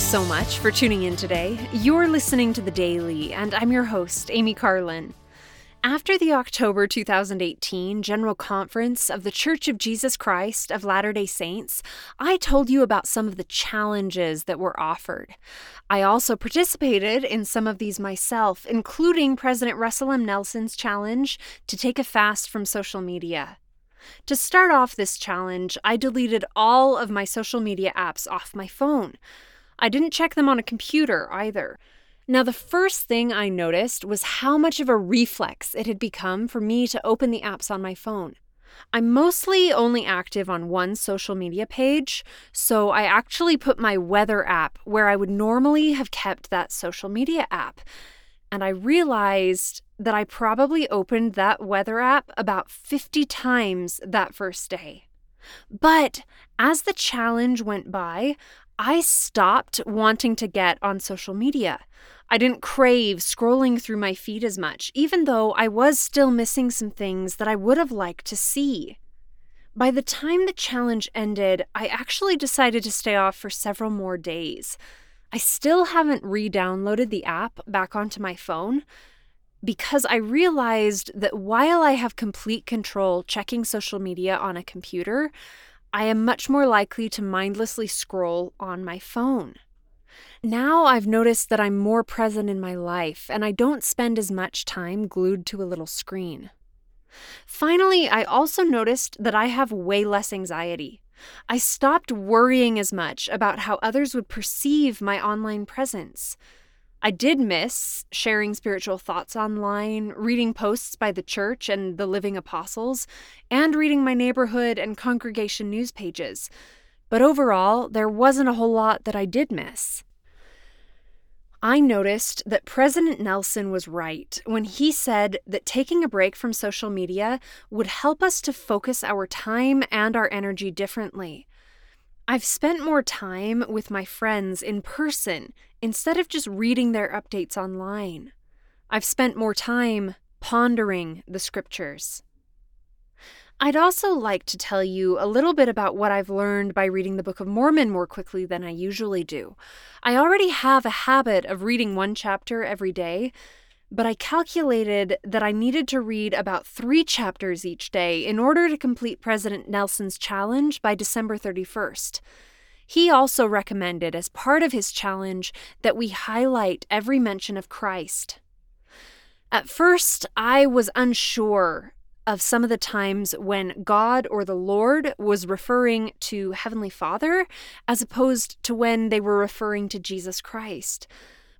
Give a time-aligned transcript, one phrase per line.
[0.00, 1.58] so much for tuning in today.
[1.74, 5.12] You're listening to The Daily, and I'm your host, Amy Carlin.
[5.84, 11.26] After the October 2018 General Conference of The Church of Jesus Christ of Latter day
[11.26, 11.82] Saints,
[12.18, 15.34] I told you about some of the challenges that were offered.
[15.90, 20.24] I also participated in some of these myself, including President Russell M.
[20.24, 23.58] Nelson's challenge to take a fast from social media.
[24.26, 28.66] To start off this challenge, I deleted all of my social media apps off my
[28.66, 29.14] phone.
[29.80, 31.78] I didn't check them on a computer either.
[32.28, 36.46] Now, the first thing I noticed was how much of a reflex it had become
[36.46, 38.34] for me to open the apps on my phone.
[38.92, 44.46] I'm mostly only active on one social media page, so I actually put my weather
[44.46, 47.80] app where I would normally have kept that social media app.
[48.52, 54.70] And I realized that I probably opened that weather app about 50 times that first
[54.70, 55.06] day.
[55.70, 56.22] But
[56.58, 58.36] as the challenge went by,
[58.82, 61.80] I stopped wanting to get on social media.
[62.30, 66.70] I didn't crave scrolling through my feed as much, even though I was still missing
[66.70, 68.96] some things that I would have liked to see.
[69.76, 74.16] By the time the challenge ended, I actually decided to stay off for several more
[74.16, 74.78] days.
[75.30, 78.84] I still haven't re downloaded the app back onto my phone
[79.62, 85.30] because I realized that while I have complete control checking social media on a computer,
[85.92, 89.54] I am much more likely to mindlessly scroll on my phone.
[90.42, 94.30] Now I've noticed that I'm more present in my life and I don't spend as
[94.30, 96.50] much time glued to a little screen.
[97.46, 101.02] Finally, I also noticed that I have way less anxiety.
[101.48, 106.36] I stopped worrying as much about how others would perceive my online presence.
[107.02, 112.36] I did miss sharing spiritual thoughts online, reading posts by the church and the living
[112.36, 113.06] apostles,
[113.50, 116.50] and reading my neighborhood and congregation news pages.
[117.08, 120.04] But overall, there wasn't a whole lot that I did miss.
[121.62, 126.52] I noticed that President Nelson was right when he said that taking a break from
[126.52, 131.46] social media would help us to focus our time and our energy differently.
[132.30, 135.52] I've spent more time with my friends in person
[135.82, 138.30] instead of just reading their updates online.
[138.88, 142.22] I've spent more time pondering the scriptures.
[143.58, 147.16] I'd also like to tell you a little bit about what I've learned by reading
[147.16, 149.56] the Book of Mormon more quickly than I usually do.
[150.04, 153.32] I already have a habit of reading one chapter every day,
[153.90, 158.68] but I calculated that I needed to read about three chapters each day in order
[158.68, 162.20] to complete President Nelson's challenge by December 31st.
[162.86, 165.52] He also recommended, as part of his challenge,
[165.82, 168.40] that we highlight every mention of Christ.
[169.52, 171.94] At first, I was unsure
[172.26, 177.46] of some of the times when God or the Lord was referring to Heavenly Father
[177.88, 181.08] as opposed to when they were referring to Jesus Christ.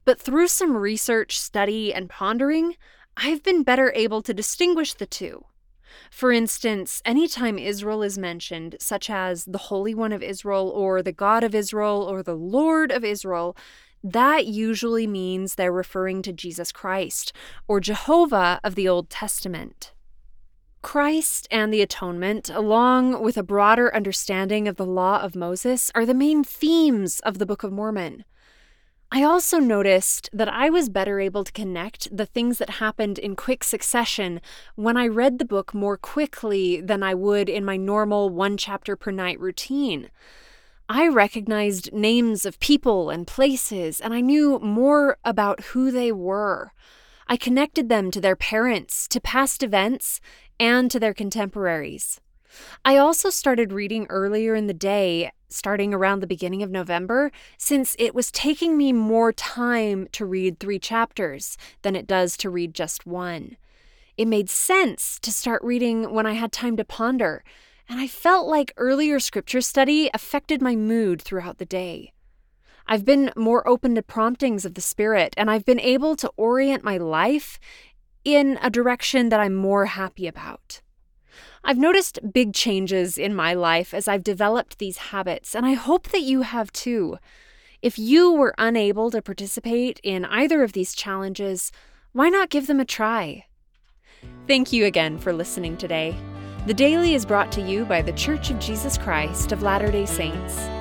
[0.04, 2.76] But through some research, study, and pondering,
[3.16, 5.44] I've been better able to distinguish the two.
[6.10, 11.12] For instance, anytime Israel is mentioned, such as the Holy One of Israel, or the
[11.12, 13.56] God of Israel, or the Lord of Israel,
[14.02, 17.32] that usually means they're referring to Jesus Christ,
[17.68, 19.92] or Jehovah of the Old Testament.
[20.82, 26.06] Christ and the atonement, along with a broader understanding of the law of Moses, are
[26.06, 28.24] the main themes of the Book of Mormon.
[29.12, 33.34] I also noticed that I was better able to connect the things that happened in
[33.34, 34.40] quick succession
[34.76, 38.94] when I read the book more quickly than I would in my normal one chapter
[38.94, 40.10] per night routine.
[40.88, 46.72] I recognized names of people and places, and I knew more about who they were.
[47.26, 50.20] I connected them to their parents, to past events,
[50.60, 52.20] and to their contemporaries.
[52.84, 57.96] I also started reading earlier in the day, starting around the beginning of November, since
[57.98, 62.74] it was taking me more time to read three chapters than it does to read
[62.74, 63.56] just one.
[64.16, 67.42] It made sense to start reading when I had time to ponder,
[67.88, 72.12] and I felt like earlier scripture study affected my mood throughout the day.
[72.86, 76.84] I've been more open to promptings of the Spirit, and I've been able to orient
[76.84, 77.58] my life
[78.24, 80.80] in a direction that I'm more happy about.
[81.62, 86.08] I've noticed big changes in my life as I've developed these habits, and I hope
[86.08, 87.18] that you have too.
[87.82, 91.70] If you were unable to participate in either of these challenges,
[92.12, 93.46] why not give them a try?
[94.46, 96.16] Thank you again for listening today.
[96.66, 100.06] The Daily is brought to you by The Church of Jesus Christ of Latter day
[100.06, 100.79] Saints.